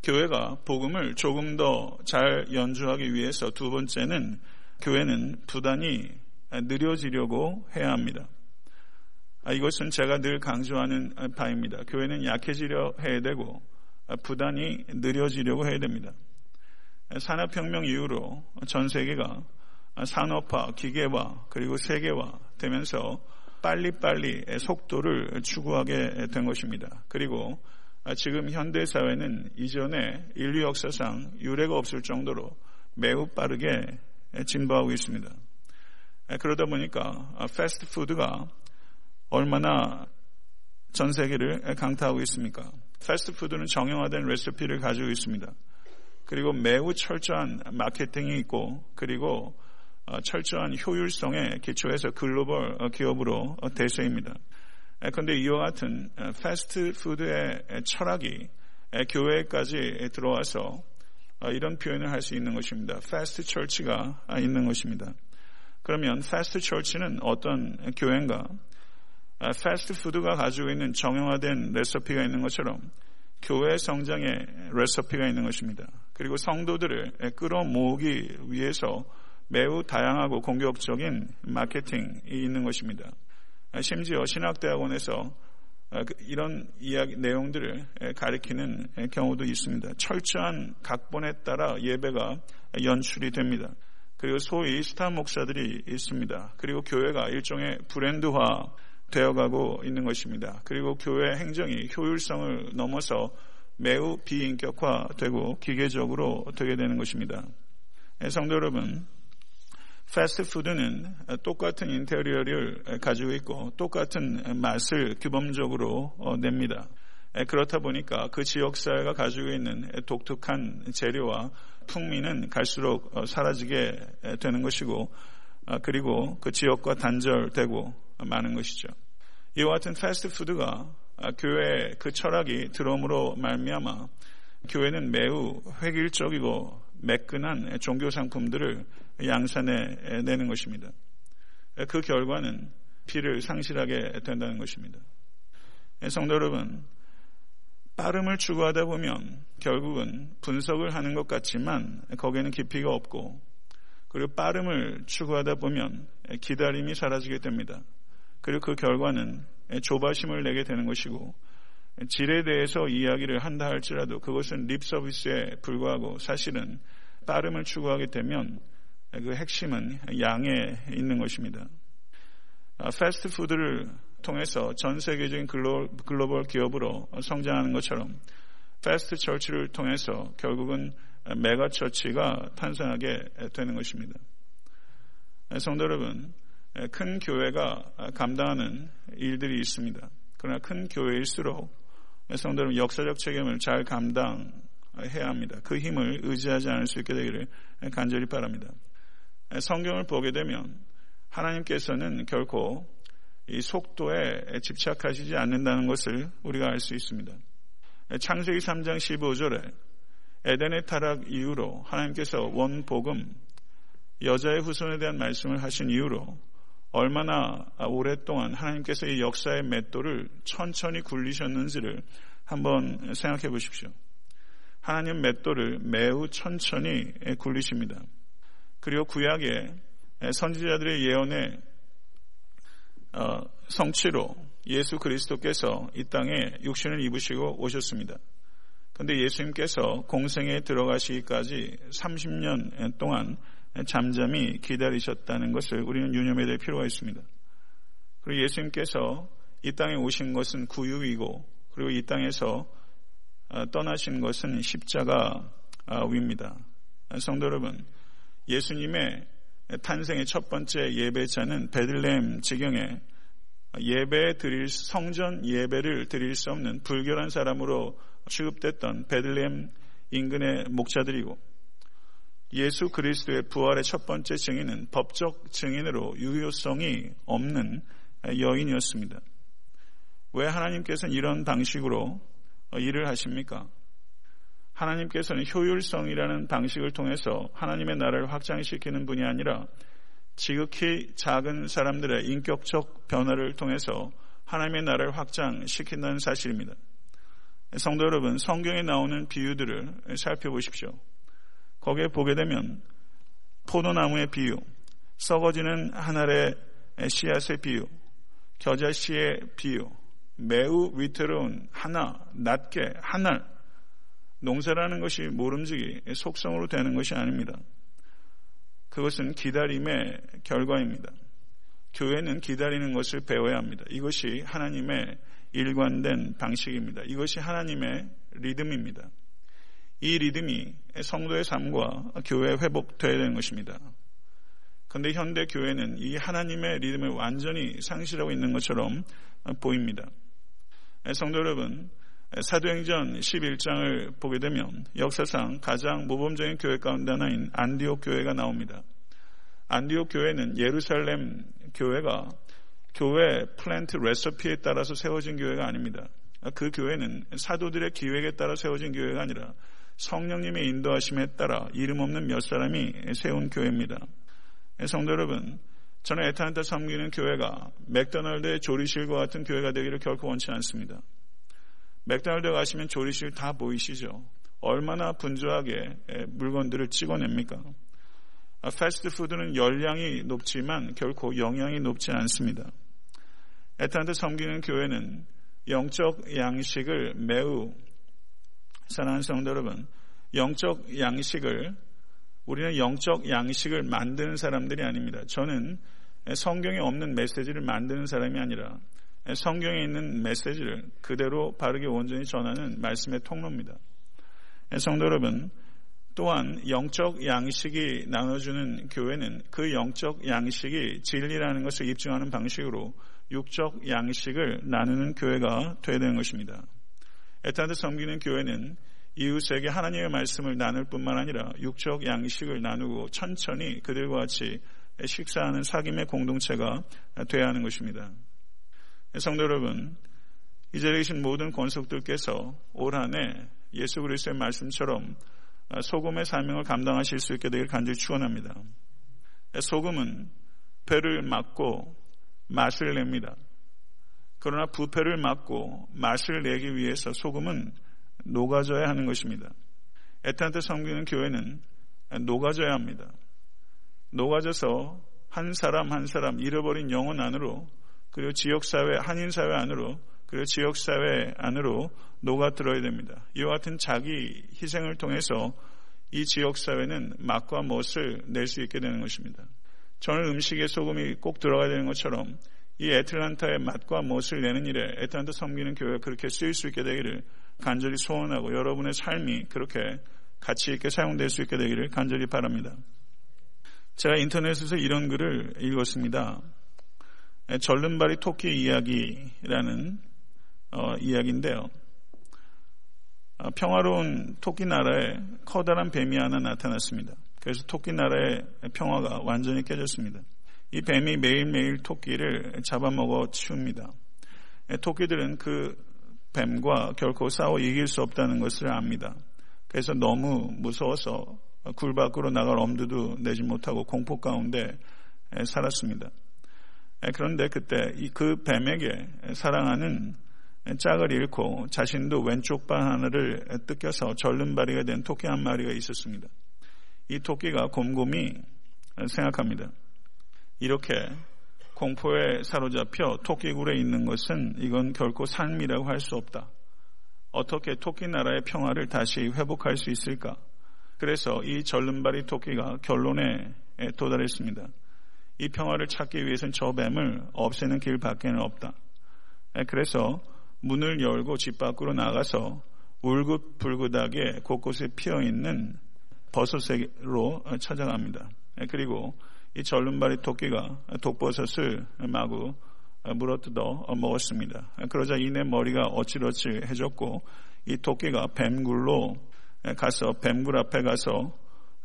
교회가 0.03 0.59
복음을 0.65 1.15
조금 1.15 1.57
더 1.57 1.99
잘 2.05 2.47
연주하기 2.53 3.15
위해서 3.15 3.51
두 3.51 3.71
번째는 3.71 4.39
교회는 4.83 5.43
부단히 5.47 6.11
느려지려고 6.51 7.67
해야 7.75 7.91
합니다. 7.91 8.29
아, 9.45 9.53
이것은 9.53 9.91
제가 9.91 10.19
늘 10.19 10.41
강조하는 10.41 11.15
바입니다. 11.37 11.79
교회는 11.87 12.25
약해지려 12.25 12.95
해야 13.01 13.21
되고 13.21 13.63
부단히 14.23 14.85
느려지려고 14.89 15.67
해야 15.67 15.79
됩니다. 15.79 16.13
산업혁명 17.19 17.85
이후로 17.85 18.43
전 18.67 18.89
세계가 18.89 19.43
산업화, 20.05 20.73
기계화, 20.73 21.47
그리고 21.51 21.77
세계화 21.77 22.39
되면서 22.59 23.21
빨리빨리 23.63 24.45
속도를 24.59 25.41
추구하게 25.43 26.27
된 26.33 26.45
것입니다. 26.45 27.05
그리고 27.09 27.59
지금 28.17 28.51
현대 28.51 28.85
사회는 28.85 29.51
이전에 29.57 30.27
인류 30.37 30.63
역사상 30.63 31.33
유례가 31.41 31.77
없을 31.77 32.03
정도로 32.03 32.57
매우 32.95 33.27
빠르게 33.29 33.99
진보하고 34.47 34.93
있습니다. 34.93 35.29
그러다 36.41 36.65
보니까 36.65 37.37
패스트푸드가 37.57 38.49
얼마나 39.31 40.07
전 40.93 41.13
세계를 41.13 41.75
강타하고 41.75 42.21
있습니까? 42.23 42.71
패스트푸드는 43.07 43.67
정형화된 43.67 44.25
레시피를 44.25 44.81
가지고 44.81 45.09
있습니다. 45.09 45.53
그리고 46.25 46.53
매우 46.53 46.95
철저한 46.95 47.61
마케팅이 47.73 48.39
있고 48.41 48.83
그리고 48.95 49.55
어, 50.07 50.21
철저한 50.21 50.77
효율성에 50.87 51.59
기초해서 51.63 52.11
글로벌 52.11 52.77
어, 52.79 52.89
기업으로 52.89 53.57
어, 53.61 53.69
대세입니다. 53.71 54.35
그런데 55.13 55.37
이와 55.37 55.67
같은 55.67 56.11
패스트푸드의 56.43 57.63
철학이 57.85 58.49
교회까지 59.11 60.09
들어와서 60.13 60.83
이런 61.51 61.79
표현을 61.79 62.11
할 62.11 62.21
수 62.23 62.35
있는 62.35 62.55
것입니다. 62.55 62.99
fast 63.11 63.43
church가 63.43 64.23
있는 64.39 64.67
것입니다. 64.67 65.13
그러면 65.83 66.21
fast 66.21 66.61
church는 66.61 67.19
어떤 67.23 67.77
교회인가? 67.97 68.49
패스트푸드가 69.39 70.37
가지고 70.37 70.71
있는 70.71 70.93
정형화된 70.95 71.73
레시피가 71.73 72.23
있는 72.23 72.41
것처럼 72.41 72.81
교회 73.43 73.77
성장의 73.77 74.47
레시피가 74.73 75.29
있는 75.29 75.45
것입니다. 75.45 75.87
그리고 76.15 76.37
성도들을 76.37 77.35
끌어모으기 77.37 78.39
위해서 78.49 79.05
매우 79.49 79.83
다양하고 79.83 80.41
공격적인 80.41 81.29
마케팅이 81.43 82.23
있는 82.31 82.65
것입니다. 82.65 83.11
심지어 83.83 84.25
신학대학원에서 84.25 85.13
그 85.25 85.44
이런 86.27 86.67
이야기 86.81 87.17
내용들을 87.17 87.87
가리키는 88.17 88.89
경우도 89.11 89.45
있습니다. 89.45 89.95
철저한 89.97 90.75
각본에 90.83 91.33
따라 91.45 91.77
예배가 91.81 92.41
연출이 92.83 93.31
됩니다. 93.31 93.75
그리고 94.17 94.39
소위 94.39 94.83
스타 94.83 95.11
목사들이 95.11 95.83
있습니다. 95.87 96.55
그리고 96.57 96.83
교회가 96.83 97.29
일종의 97.29 97.79
브랜드화 97.89 98.73
되어가고 99.11 99.83
있는 99.85 100.05
것입니다. 100.05 100.63
그리고 100.65 100.95
교회 100.97 101.37
행정이 101.37 101.89
효율성을 101.97 102.71
넘어서 102.75 103.31
매우 103.77 104.17
비인격화되고 104.25 105.59
기계적으로 105.59 106.45
되게 106.57 106.77
되는 106.77 106.97
것입니다. 106.97 107.45
성도 108.31 108.55
여러분, 108.55 109.07
패스트푸드는 110.15 111.07
똑같은 111.43 111.91
인테리어를 111.91 112.83
가지고 113.01 113.33
있고 113.33 113.73
똑같은 113.77 114.61
맛을 114.61 115.17
규범적으로 115.21 116.15
냅니다. 116.41 116.89
그렇다 117.49 117.81
보니까 117.81 118.29
그 118.29 118.45
지역 118.45 118.77
사회가 118.77 119.13
가지고 119.13 119.49
있는 119.49 119.91
독특한 120.07 120.85
재료와 120.93 121.51
풍미는 121.89 122.49
갈수록 122.49 123.13
사라지게 123.27 123.99
되는 124.39 124.63
것이고 124.63 125.13
그리고 125.83 126.39
그 126.41 126.53
지역과 126.53 126.95
단절되고 126.95 127.93
마는 128.25 128.55
것이죠. 128.55 128.89
이와 129.57 129.75
같은 129.75 129.95
패스트푸드가 129.95 130.95
교회 131.39 131.91
그 131.99 132.13
철학이 132.13 132.69
들어옴으로 132.73 133.35
말미암아 133.37 134.07
교회는 134.69 135.11
매우 135.11 135.61
획일적이고 135.83 136.84
매끈한 137.05 137.79
종교 137.81 138.11
상품들을 138.11 138.85
양산해 139.27 140.23
내는 140.23 140.49
것입니다. 140.49 140.91
그 141.89 142.01
결과는 142.01 142.71
피를 143.07 143.43
상실하게 143.43 144.21
된다는 144.25 144.59
것입니다. 144.59 144.99
성도 146.09 146.35
여러분, 146.35 146.85
빠름을 147.97 148.39
추구하다 148.39 148.87
보면 148.87 149.45
결국은 149.61 150.35
분석을 150.41 150.95
하는 150.95 151.15
것 151.15 151.29
같지만 151.29 152.03
거기에는 152.19 152.51
깊이가 152.51 152.91
없고 152.91 153.41
그리고 154.09 154.35
빠름을 154.35 155.05
추구하다 155.07 155.57
보면 155.57 156.07
기다림이 156.41 156.95
사라지게 156.95 157.39
됩니다. 157.39 157.83
그리고 158.41 158.61
그 158.61 158.75
결과는 158.75 159.45
조바심을 159.83 160.43
내게 160.43 160.65
되는 160.65 160.87
것이고 160.87 161.35
질에 162.09 162.43
대해서 162.43 162.89
이야기를 162.89 163.39
한다 163.39 163.67
할지라도 163.67 164.19
그것은 164.19 164.67
립 164.67 164.83
서비스에 164.85 165.57
불과하고 165.63 166.19
사실은 166.19 166.81
빠름을 167.27 167.65
추구하게 167.65 168.07
되면 168.07 168.61
그 169.13 169.35
핵심은 169.35 170.01
양에 170.21 170.77
있는 170.93 171.19
것입니다. 171.19 171.69
아, 172.79 172.89
패스트푸드를 172.91 173.89
통해서 174.23 174.75
전 174.75 174.99
세계적인 174.99 175.47
글로벌 175.47 176.45
기업으로 176.45 177.09
성장하는 177.23 177.73
것처럼 177.73 178.19
fast 178.85 179.17
church를 179.17 179.69
통해서 179.69 180.33
결국은 180.37 180.93
mega 181.37 181.69
church가 181.69 182.51
탄생하게 182.57 183.51
되는 183.53 183.75
것입니다. 183.75 184.19
성도 185.59 185.85
여러분, 185.85 186.35
큰 186.91 187.19
교회가 187.21 188.13
감당하는 188.15 188.91
일들이 189.17 189.61
있습니다. 189.61 190.11
그러나 190.39 190.59
큰 190.59 190.89
교회일수록 190.89 191.73
성도 192.37 192.63
여러분 192.63 192.77
역사적 192.77 193.19
책임을 193.19 193.59
잘 193.61 193.85
감당 193.85 194.64
해야 195.03 195.29
합니다. 195.29 195.59
그 195.63 195.79
힘을 195.79 196.21
의지하지 196.23 196.69
않을 196.69 196.87
수 196.87 196.99
있게 197.01 197.15
되기를 197.15 197.47
간절히 197.93 198.27
바랍니다. 198.27 198.69
성경을 199.59 200.07
보게 200.07 200.33
되면 200.33 200.79
하나님께서는 201.31 202.27
결코 202.27 202.87
이 203.47 203.61
속도에 203.61 204.61
집착하시지 204.63 205.37
않는다는 205.37 205.87
것을 205.87 206.31
우리가 206.43 206.67
알 206.67 206.81
수 206.81 206.95
있습니다. 206.95 207.33
창세기 208.21 208.59
3장 208.59 208.97
15절에 208.97 209.73
에덴의 210.45 210.87
타락 210.87 211.31
이후로 211.31 211.83
하나님께서 211.87 212.43
원복음 212.53 213.35
여자의 214.23 214.61
후손에 214.61 214.99
대한 214.99 215.19
말씀을 215.19 215.63
하신 215.63 215.91
이후로 215.91 216.39
얼마나 216.93 217.67
오랫동안 217.89 218.55
하나님께서 218.55 219.07
이 219.07 219.21
역사의 219.21 219.65
맷돌을 219.65 220.29
천천히 220.45 221.01
굴리셨는지를 221.01 222.03
한번 222.45 223.15
생각해 223.15 223.49
보십시오. 223.49 223.91
하나님 224.85 225.23
맷돌을 225.23 225.79
매우 225.81 226.29
천천히 226.29 227.11
굴리십니다. 227.39 228.03
그리고 228.81 229.07
구약의 229.07 229.75
선지자들의 230.31 231.07
예언에 231.07 231.59
어, 233.15 233.41
성취로 233.69 234.37
예수 234.67 234.99
그리스도께서 234.99 235.89
이 235.95 236.05
땅에 236.05 236.59
육신을 236.63 237.01
입으시고 237.01 237.63
오셨습니다. 237.63 238.19
그런데 238.93 239.23
예수님께서 239.23 240.05
공생에 240.07 240.61
들어가시기까지 240.61 241.79
30년 241.91 242.99
동안 242.99 243.39
잠잠히 243.87 244.61
기다리셨다는 244.61 245.53
것을 245.53 245.81
우리는 245.81 246.15
유념해야 246.15 246.45
될 246.47 246.59
필요가 246.59 246.85
있습니다. 246.85 247.23
그리고 248.21 248.43
예수님께서 248.43 249.31
이 249.63 249.73
땅에 249.73 249.95
오신 249.95 250.35
것은 250.35 250.67
구유이고 250.67 251.43
그리고 251.73 251.91
이 251.91 252.03
땅에서 252.03 252.45
어, 252.59 252.84
떠나신 253.73 254.21
것은 254.21 254.63
십자가 254.63 255.51
아, 255.87 256.05
위입니다. 256.07 256.57
성도 257.19 257.47
여러분, 257.47 257.85
예수님의 258.49 259.27
탄생의 259.83 260.27
첫 260.27 260.49
번째 260.49 260.93
예배자는 260.93 261.71
베들레헴 261.71 262.43
지경에 262.43 263.01
예배 263.81 264.39
드릴 264.39 264.69
성전 264.69 265.45
예배를 265.45 266.07
드릴 266.07 266.35
수 266.35 266.51
없는 266.51 266.83
불결한 266.83 267.29
사람으로 267.29 267.99
취급됐던 268.29 269.09
베들레헴 269.09 269.73
인근의 270.11 270.67
목자들이고 270.71 271.39
예수 272.53 272.89
그리스도의 272.89 273.49
부활의 273.49 273.83
첫 273.83 274.07
번째 274.07 274.37
증인은 274.37 274.89
법적 274.93 275.51
증인으로 275.51 276.15
유효성이 276.19 277.11
없는 277.27 277.83
여인이었습니다. 278.25 279.21
왜 280.35 280.47
하나님께서는 280.47 281.15
이런 281.15 281.45
방식으로 281.45 282.21
일을 282.79 283.09
하십니까? 283.09 283.69
하나님께서는 284.73 285.45
효율성이라는 285.47 286.49
방식을 286.49 286.91
통해서 286.91 287.49
하나님의 287.53 287.97
나라를 287.97 288.33
확장시키는 288.33 289.07
분이 289.07 289.23
아니라 289.23 289.67
지극히 290.37 291.15
작은 291.15 291.69
사람들의 291.69 292.27
인격적 292.27 293.07
변화를 293.07 293.55
통해서 293.55 294.11
하나님의 294.45 294.83
나라를 294.83 295.17
확장시킨다는 295.17 296.19
사실입니다. 296.19 296.75
성도 297.77 298.05
여러분, 298.05 298.39
성경에 298.39 298.83
나오는 298.83 299.27
비유들을 299.29 300.17
살펴보십시오. 300.17 300.93
거기에 301.81 302.09
보게 302.09 302.35
되면 302.35 302.83
포도나무의 303.69 304.29
비유, 304.29 304.57
썩어지는 305.19 305.93
한 305.95 306.17
알의 306.17 306.55
씨앗의 307.09 307.59
비유, 307.63 307.87
겨자씨의 308.59 309.41
비유, 309.57 309.89
매우 310.37 310.93
위태로운 310.95 311.69
하나, 311.71 312.19
낮게, 312.33 312.95
하날, 313.01 313.45
농사라는 314.41 315.01
것이 315.01 315.23
모름지기, 315.23 316.03
속성으로 316.15 316.67
되는 316.67 316.95
것이 316.95 317.15
아닙니다. 317.15 317.59
그것은 318.91 319.33
기다림의 319.33 320.21
결과입니다. 320.45 321.11
교회는 321.95 322.41
기다리는 322.41 322.93
것을 322.93 323.21
배워야 323.21 323.57
합니다. 323.57 323.85
이것이 323.89 324.43
하나님의 324.45 325.19
일관된 325.53 326.35
방식입니다. 326.39 327.03
이것이 327.07 327.39
하나님의 327.39 328.09
리듬입니다. 328.33 329.09
이 330.01 330.19
리듬이 330.19 330.75
성도의 331.01 331.45
삶과 331.45 332.13
교회에 332.27 332.57
회복되어야 332.61 333.17
되는 333.17 333.35
것입니다. 333.35 333.79
그런데 334.89 335.13
현대 335.13 335.47
교회는 335.47 335.99
이 335.99 336.17
하나님의 336.17 336.81
리듬을 336.81 337.11
완전히 337.11 337.81
상실하고 337.81 338.31
있는 338.31 338.53
것처럼 338.53 339.05
보입니다. 339.61 340.09
성도 341.13 341.39
여러분, 341.39 341.91
사도행전 342.41 343.21
11장을 343.21 344.19
보게 344.19 344.39
되면 344.39 344.87
역사상 344.97 345.59
가장 345.61 346.07
모범적인 346.07 346.57
교회 346.57 346.79
가운데 346.79 347.13
하나인 347.13 347.51
안디옥 347.53 348.01
교회가 348.03 348.33
나옵니다. 348.33 348.83
안디옥 349.69 350.09
교회는 350.11 350.57
예루살렘 350.57 351.45
교회가 351.75 352.31
교회 352.95 353.45
플랜트 353.59 353.99
레시피에 353.99 354.57
따라서 354.63 354.95
세워진 354.95 355.37
교회가 355.37 355.67
아닙니다. 355.67 356.09
그 356.55 356.71
교회는 356.73 357.25
사도들의 357.37 357.91
기획에 357.91 358.33
따라 358.33 358.55
세워진 358.57 358.93
교회가 358.93 359.21
아니라 359.21 359.53
성령님의 359.97 360.67
인도하심에 360.69 361.37
따라 361.37 361.69
이름 361.75 362.01
없는 362.01 362.27
몇 362.27 362.41
사람이 362.41 362.93
세운 363.15 363.51
교회입니다. 363.51 363.99
성도 364.87 365.13
여러분, 365.13 365.59
저는 366.05 366.23
에탄타 366.25 366.63
섬기는 366.63 367.11
교회가 367.13 367.71
맥도날드의 367.87 368.61
조리실과 368.61 369.17
같은 369.17 369.43
교회가 369.43 369.73
되기를 369.73 369.99
결코 369.99 370.29
원치 370.29 370.51
않습니다. 370.51 371.01
맥도날드 372.05 372.53
가시면 372.53 372.89
조리실 372.89 373.31
다 373.31 373.53
보이시죠? 373.53 374.23
얼마나 374.61 375.13
분주하게 375.13 375.97
물건들을 376.29 376.89
찍어냅니까? 376.89 377.57
아, 378.61 378.69
패스트푸드는 378.71 379.57
열량이 379.57 380.25
높지만 380.25 380.95
결코 380.95 381.37
영양이 381.39 381.81
높지 381.81 382.11
않습니다. 382.13 382.71
에탄드 383.79 384.13
섬기는 384.13 384.61
교회는 384.61 385.25
영적 385.69 386.37
양식을 386.37 387.15
매우 387.15 387.75
사랑하는 388.89 389.23
성도 389.23 389.51
여러분, 389.51 389.87
영적 390.35 390.99
양식을 390.99 391.75
우리는 392.45 392.77
영적 392.77 393.27
양식을 393.27 393.85
만드는 393.85 394.37
사람들이 394.37 394.83
아닙니다. 394.83 395.23
저는 395.27 395.79
성경에 396.33 396.79
없는 396.79 397.15
메시지를 397.15 397.61
만드는 397.61 398.07
사람이 398.07 398.39
아니라 398.39 398.79
성경에 399.35 399.85
있는 399.85 400.23
메시지를 400.23 400.85
그대로 401.01 401.57
바르게 401.57 401.87
온전히 401.87 402.25
전하는 402.25 402.81
말씀의 402.81 403.21
통로입니다. 403.25 403.75
성도 404.79 405.05
여러분, 405.05 405.51
또한 406.15 406.61
영적 406.69 407.25
양식이 407.25 408.07
나눠주는 408.09 408.89
교회는 408.89 409.43
그 409.51 409.73
영적 409.73 410.27
양식이 410.27 411.03
진리라는 411.03 411.65
것을 411.65 411.89
입증하는 411.89 412.31
방식으로 412.31 412.95
육적 413.31 413.89
양식을 413.89 414.61
나누는 414.65 415.15
교회가 415.15 415.79
되어야 415.83 415.99
되는 415.99 416.17
것입니다. 416.17 416.65
에탄드 417.45 417.75
섬기는 417.75 418.21
교회는 418.21 418.77
이웃에게 419.17 419.69
하나님의 419.69 420.09
말씀을 420.11 420.57
나눌 420.57 420.85
뿐만 420.85 421.19
아니라 421.19 421.53
육적 421.61 422.05
양식을 422.05 422.63
나누고 422.63 423.09
천천히 423.11 423.81
그들과 423.83 424.21
같이 424.21 424.61
식사하는 425.05 425.63
사귐의 425.63 426.09
공동체가 426.09 426.83
되어야 427.29 427.49
하는 427.49 427.63
것입니다. 427.63 428.11
성도 429.19 429.45
여러분, 429.45 429.97
이 430.73 430.81
자리에 430.81 430.99
계신 430.99 431.23
모든 431.23 431.53
권속들께서 431.53 432.55
올 432.73 432.95
한해 432.95 433.49
예수 433.75 434.01
그리스도의 434.01 434.37
말씀처럼 434.37 435.17
소금의 435.83 436.25
사명을 436.25 436.65
감당하실 436.65 437.19
수 437.19 437.35
있게 437.35 437.49
되길 437.49 437.67
간절히 437.67 437.97
축원합니다. 437.97 438.55
소금은 439.61 440.31
배를 440.87 441.23
막고 441.23 441.97
맛을 442.49 442.95
냅니다. 442.95 443.37
그러나 444.39 444.67
부패를 444.67 445.17
막고 445.17 445.89
맛을 445.93 446.43
내기 446.43 446.77
위해서 446.77 447.13
소금은 447.13 447.73
녹아져야 448.25 448.89
하는 448.89 449.07
것입니다. 449.07 449.51
에탄트 450.25 450.61
섬기는 450.61 451.05
교회는 451.05 451.63
녹아져야 452.21 452.73
합니다. 452.73 453.13
녹아져서 454.15 455.01
한 455.29 455.53
사람 455.53 455.93
한 455.93 456.07
사람 456.07 456.41
잃어버린 456.41 456.91
영혼 456.91 457.21
안으로 457.21 457.67
그리고 458.11 458.33
지역사회, 458.33 458.99
한인사회 459.03 459.53
안으로 459.53 459.99
그리고 460.27 460.45
지역사회 460.45 461.35
안으로 461.37 461.91
녹아들어야 462.21 462.81
됩니다. 462.81 463.27
이와 463.35 463.55
같은 463.55 463.77
자기 463.79 464.45
희생을 464.63 464.97
통해서 464.97 465.53
이 466.13 466.25
지역사회는 466.25 467.15
맛과 467.19 467.63
멋을 467.63 468.23
낼 468.27 468.47
수 468.47 468.63
있게 468.63 468.79
되는 468.79 469.01
것입니다. 469.01 469.45
저는 469.99 470.29
음식에 470.31 470.69
소금이 470.69 471.17
꼭 471.17 471.41
들어가야 471.41 471.69
되는 471.69 471.87
것처럼 471.87 472.39
이 472.79 472.91
애틀란타의 472.91 473.59
맛과 473.61 474.03
멋을 474.03 474.43
내는 474.43 474.67
일에 474.67 474.95
애틀란타 475.03 475.33
섬기는 475.33 475.75
교회가 475.75 475.99
그렇게 475.99 476.29
쓰일 476.29 476.55
수 476.55 476.69
있게 476.69 476.85
되기를 476.85 477.23
간절히 477.61 477.97
소원하고 477.97 478.55
여러분의 478.55 478.93
삶이 478.93 479.45
그렇게 479.45 479.79
가치 480.39 480.73
있게 480.73 480.91
사용될 480.91 481.31
수 481.31 481.43
있게 481.43 481.57
되기를 481.57 481.89
간절히 481.89 482.27
바랍니다. 482.27 482.77
제가 483.97 484.17
인터넷에서 484.17 484.77
이런 484.77 485.09
글을 485.09 485.55
읽었습니다. 485.61 486.41
절름발이 487.61 488.17
토끼 488.17 488.63
이야기라는 488.63 489.99
어, 490.73 490.97
이야기인데요. 491.01 491.69
어, 493.39 493.51
평화로운 493.55 494.37
토끼 494.41 494.65
나라에 494.67 495.19
커다란 495.45 495.91
뱀이 495.91 496.17
하나 496.17 496.39
나타났습니다. 496.39 497.15
그래서 497.41 497.63
토끼 497.67 497.93
나라의 497.93 498.45
평화가 498.73 499.21
완전히 499.23 499.63
깨졌습니다. 499.63 500.21
이 500.73 500.81
뱀이 500.81 501.19
매일매일 501.19 501.79
토끼를 501.79 502.63
잡아먹어 502.65 503.31
치웁니다. 503.31 503.91
토끼들은 504.81 505.37
그 505.37 505.77
뱀과 506.33 506.95
결코 506.97 507.29
싸워 507.29 507.61
이길 507.61 507.87
수 507.87 508.03
없다는 508.03 508.41
것을 508.41 508.73
압니다. 508.73 509.15
그래서 509.69 509.93
너무 509.93 510.51
무서워서 510.53 511.39
굴 511.77 511.95
밖으로 511.95 512.31
나갈 512.31 512.59
엄두도 512.59 513.17
내지 513.21 513.43
못하고 513.43 513.85
공포 513.85 514.21
가운데 514.21 514.79
살았습니다. 515.45 516.11
그런데 517.15 517.49
그때 517.49 517.77
그 518.15 518.43
뱀에게 518.43 519.35
사랑하는 519.35 520.15
짝을 520.79 521.13
잃고 521.13 521.67
자신도 521.71 522.23
왼쪽 522.23 522.67
발 522.67 522.83
하나를 522.83 523.45
뜯겨서 523.67 524.15
절름발이가 524.15 524.85
된 524.85 525.03
토끼 525.03 525.27
한 525.27 525.43
마리가 525.43 525.73
있었습니다. 525.73 526.29
이 527.09 527.19
토끼가 527.19 527.67
곰곰이 527.67 528.33
생각합니다. 529.09 529.71
이렇게 530.61 530.95
공포에 531.75 532.43
사로잡혀 532.45 533.19
토끼굴에 533.25 533.77
있는 533.79 534.05
것은 534.07 534.55
이건 534.59 534.93
결코 534.93 535.27
삶이라고 535.27 535.85
할 535.85 535.99
수 536.01 536.15
없다. 536.15 536.49
어떻게 537.33 537.75
토끼 537.75 538.07
나라의 538.07 538.43
평화를 538.47 538.87
다시 538.87 539.23
회복할 539.23 539.77
수 539.77 539.91
있을까? 539.91 540.37
그래서 540.99 541.43
이 541.45 541.65
절름발이 541.65 542.27
토끼가 542.27 542.79
결론에 542.83 543.53
도달했습니다. 543.97 544.69
이 545.39 545.49
평화를 545.49 545.89
찾기 545.89 546.25
위해서는 546.25 546.53
저 546.53 546.73
뱀을 546.73 547.23
없애는 547.33 547.81
길 547.81 547.99
밖에는 547.99 548.41
없다. 548.41 548.73
그래서 549.67 550.23
문을 550.61 551.01
열고 551.01 551.37
집 551.37 551.59
밖으로 551.59 551.93
나가서 551.93 552.63
울긋불긋하게 553.03 554.41
곳곳에 554.45 554.89
피어 554.97 555.21
있는 555.21 555.79
버섯으로 556.33 557.43
찾아갑니다. 557.61 558.29
그리고 558.71 559.15
이 559.57 559.63
절름발이 559.63 560.19
토끼가 560.23 560.81
독버섯을 561.03 561.87
마구 562.09 562.55
물어뜯어 563.05 563.87
먹었습니다. 563.97 564.71
그러자 564.89 565.17
이내 565.17 565.45
머리가 565.45 565.83
어찌러찌해졌고 565.89 567.23
이 567.67 567.77
토끼가 567.77 568.29
뱀굴로 568.35 569.17
가서 569.77 570.13
뱀굴 570.21 570.57
앞에 570.59 570.83
가서 570.83 571.33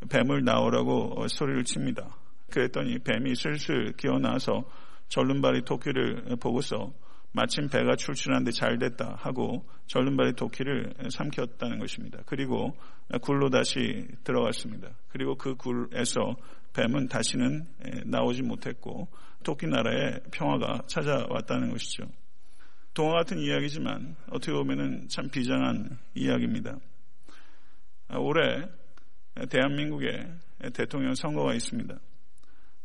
뱀을 0.10 0.44
나오라고 0.44 1.28
소리를 1.28 1.64
칩니다. 1.64 2.16
그랬더니 2.50 3.00
뱀이 3.00 3.36
슬슬 3.36 3.94
기어나서 3.94 4.64
절름발이 5.08 5.64
토끼를 5.64 6.36
보고서 6.40 6.92
마침 7.32 7.70
배가 7.70 7.96
출출한데 7.96 8.52
잘 8.52 8.80
됐다 8.80 9.16
하고 9.20 9.66
절름발이 9.88 10.34
토끼를 10.34 10.94
삼켰다는 11.12 11.80
것입니다. 11.80 12.20
그리고 12.26 12.76
굴로 13.22 13.50
다시 13.50 14.08
들어갔습니다. 14.24 14.90
그리고 15.10 15.36
그 15.36 15.56
굴에서 15.56 16.36
뱀은 16.74 17.08
다시는 17.08 17.68
나오지 18.06 18.44
못했고 18.44 19.08
토끼 19.44 19.68
나라의 19.68 20.22
평화가 20.32 20.84
찾아왔다는 20.88 21.70
것이죠. 21.72 22.06
동화 22.94 23.18
같은 23.20 23.38
이야기지만 23.40 24.16
어떻게 24.32 24.52
보면 24.52 25.08
참 25.08 25.30
비장한 25.30 25.98
이야기입니다. 26.16 26.78
올해 28.18 28.68
대한민국에 29.50 30.28
대통령 30.74 31.16
선거가 31.16 31.54
있습니다. 31.54 32.00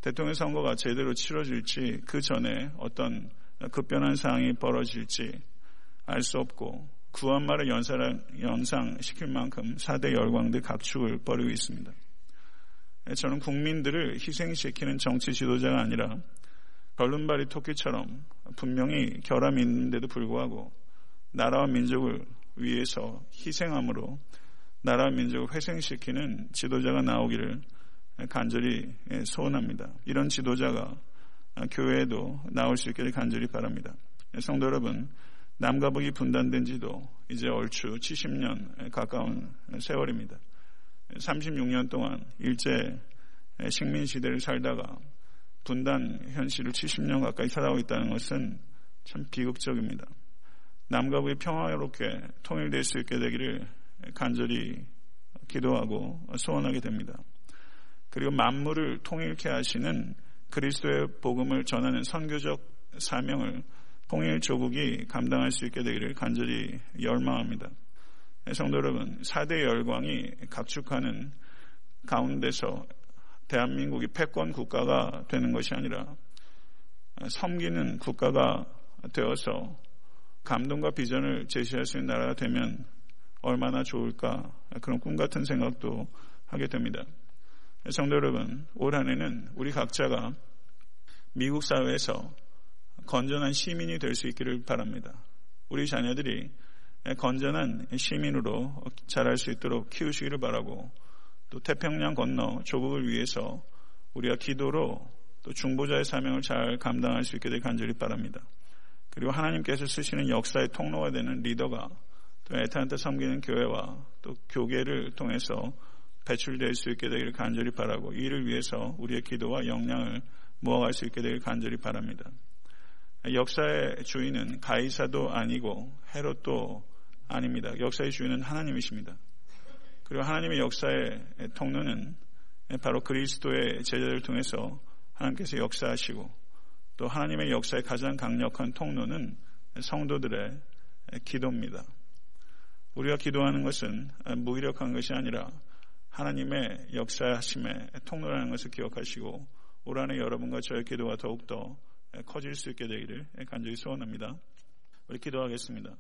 대통령 0.00 0.34
선거가 0.34 0.74
제대로 0.74 1.14
치러질지 1.14 2.02
그 2.06 2.20
전에 2.20 2.70
어떤 2.76 3.30
급변한 3.72 4.16
상황이 4.16 4.52
벌어질지 4.52 5.40
알 6.06 6.20
수 6.20 6.38
없고 6.38 6.88
구한말을 7.12 7.68
연상시킬 7.68 9.28
만큼 9.28 9.76
4대 9.76 10.12
열광대 10.14 10.60
각축을 10.60 11.18
벌이고 11.18 11.50
있습니다. 11.50 11.92
저는 13.16 13.38
국민들을 13.38 14.14
희생시키는 14.14 14.98
정치 14.98 15.32
지도자가 15.32 15.80
아니라 15.80 16.18
걸른발이 16.96 17.46
토끼처럼 17.46 18.24
분명히 18.56 19.20
결함이 19.20 19.62
있는데도 19.62 20.08
불구하고 20.08 20.72
나라와 21.32 21.66
민족을 21.66 22.24
위해서 22.56 23.22
희생함으로 23.34 24.18
나라와 24.84 25.10
민족을 25.10 25.46
회생시키는 25.50 26.50
지도자가 26.52 27.00
나오기를 27.00 27.62
간절히 28.28 28.94
소원합니다. 29.24 29.90
이런 30.04 30.28
지도자가 30.28 30.94
교회에도 31.70 32.38
나올 32.52 32.76
수 32.76 32.90
있기를 32.90 33.10
간절히 33.10 33.46
바랍니다. 33.46 33.94
성도 34.40 34.66
여러분, 34.66 35.08
남과 35.56 35.88
북이 35.88 36.10
분단된 36.10 36.66
지도 36.66 37.08
이제 37.30 37.48
얼추 37.48 37.94
70년 37.94 38.90
가까운 38.92 39.54
세월입니다. 39.80 40.36
36년 41.14 41.88
동안 41.88 42.22
일제 42.38 42.70
식민 43.70 44.04
시대를 44.04 44.38
살다가 44.38 44.98
분단 45.64 46.28
현실을 46.32 46.72
70년 46.72 47.22
가까이 47.22 47.48
살아오고 47.48 47.78
있다는 47.80 48.10
것은 48.10 48.58
참 49.04 49.24
비극적입니다. 49.30 50.04
남과 50.88 51.22
북이 51.22 51.36
평화롭게 51.36 52.04
통일될 52.42 52.84
수 52.84 52.98
있게 52.98 53.18
되기를 53.18 53.66
간절히 54.14 54.84
기도하고 55.48 56.20
소원하게 56.36 56.80
됩니다. 56.80 57.14
그리고 58.10 58.30
만물을 58.30 58.98
통일케 59.02 59.48
하시는 59.48 60.14
그리스도의 60.50 61.08
복음을 61.20 61.64
전하는 61.64 62.02
선교적 62.02 62.60
사명을 62.98 63.62
통일 64.08 64.40
조국이 64.40 65.06
감당할 65.06 65.50
수 65.50 65.64
있게 65.66 65.82
되기를 65.82 66.14
간절히 66.14 66.78
열망합니다. 67.00 67.68
성도 68.52 68.76
여러분, 68.76 69.18
4대 69.22 69.62
열광이 69.62 70.30
각축하는 70.50 71.32
가운데서 72.06 72.86
대한민국이 73.48 74.06
패권 74.08 74.52
국가가 74.52 75.24
되는 75.28 75.52
것이 75.52 75.74
아니라 75.74 76.14
섬기는 77.28 77.98
국가가 77.98 78.66
되어서 79.12 79.78
감동과 80.44 80.90
비전을 80.90 81.48
제시할 81.48 81.86
수 81.86 81.98
있는 81.98 82.14
나라가 82.14 82.34
되면 82.34 82.84
얼마나 83.44 83.82
좋을까 83.82 84.50
그런 84.80 84.98
꿈 84.98 85.16
같은 85.16 85.44
생각도 85.44 86.08
하게 86.46 86.66
됩니다. 86.66 87.04
성도 87.90 88.16
여러분, 88.16 88.66
올 88.74 88.94
한해는 88.94 89.50
우리 89.54 89.70
각자가 89.70 90.34
미국 91.34 91.62
사회에서 91.62 92.32
건전한 93.06 93.52
시민이 93.52 93.98
될 93.98 94.14
수 94.14 94.26
있기를 94.28 94.62
바랍니다. 94.64 95.12
우리 95.68 95.86
자녀들이 95.86 96.50
건전한 97.18 97.86
시민으로 97.94 98.82
자랄 99.06 99.36
수 99.36 99.50
있도록 99.50 99.90
키우시기를 99.90 100.38
바라고 100.38 100.90
또 101.50 101.60
태평양 101.60 102.14
건너 102.14 102.62
조국을 102.64 103.06
위해서 103.06 103.62
우리가 104.14 104.36
기도로 104.36 105.06
또 105.42 105.52
중보자의 105.52 106.04
사명을 106.04 106.40
잘 106.40 106.78
감당할 106.78 107.24
수 107.24 107.36
있게 107.36 107.50
되 107.50 107.58
간절히 107.58 107.92
바랍니다. 107.92 108.40
그리고 109.10 109.32
하나님께서 109.32 109.84
쓰시는 109.84 110.30
역사의 110.30 110.68
통로가 110.68 111.10
되는 111.10 111.42
리더가 111.42 111.90
또 112.44 112.56
애타한테 112.56 112.96
섬기는 112.96 113.40
교회와 113.40 114.06
또 114.22 114.34
교계를 114.48 115.12
통해서 115.12 115.72
배출될 116.26 116.74
수 116.74 116.90
있게 116.90 117.08
되기를 117.08 117.32
간절히 117.32 117.70
바라고 117.70 118.12
이를 118.12 118.46
위해서 118.46 118.94
우리의 118.98 119.22
기도와 119.22 119.66
역량을 119.66 120.22
모아갈 120.60 120.92
수 120.92 121.04
있게 121.06 121.20
되기를 121.20 121.40
간절히 121.40 121.76
바랍니다. 121.76 122.30
역사의 123.32 124.04
주인은 124.04 124.60
가이사도 124.60 125.30
아니고 125.30 125.96
헤롯도 126.14 126.84
아닙니다. 127.28 127.72
역사의 127.78 128.10
주인은 128.10 128.42
하나님이십니다. 128.42 129.16
그리고 130.04 130.24
하나님의 130.24 130.58
역사의 130.58 131.24
통로는 131.54 132.16
바로 132.82 133.00
그리스도의 133.00 133.82
제자를 133.82 134.20
통해서 134.20 134.80
하나님께서 135.14 135.58
역사하시고 135.58 136.30
또 136.96 137.08
하나님의 137.08 137.50
역사의 137.50 137.82
가장 137.82 138.16
강력한 138.16 138.72
통로는 138.72 139.36
성도들의 139.80 140.60
기도입니다. 141.24 141.82
우리가 142.94 143.16
기도하는 143.16 143.62
것은 143.62 144.10
무기력한 144.38 144.92
것이 144.92 145.12
아니라 145.12 145.48
하나님의 146.10 146.88
역사하심의 146.94 147.88
통로라는 148.04 148.50
것을 148.50 148.70
기억하시고 148.70 149.46
올 149.84 149.98
한해 149.98 150.18
여러분과 150.18 150.60
저의 150.62 150.84
기도가 150.84 151.16
더욱더 151.16 151.76
커질 152.26 152.54
수 152.54 152.70
있게 152.70 152.86
되기를 152.86 153.26
간절히 153.48 153.74
소원합니다. 153.76 154.38
우리 155.08 155.18
기도하겠습니다. 155.18 155.96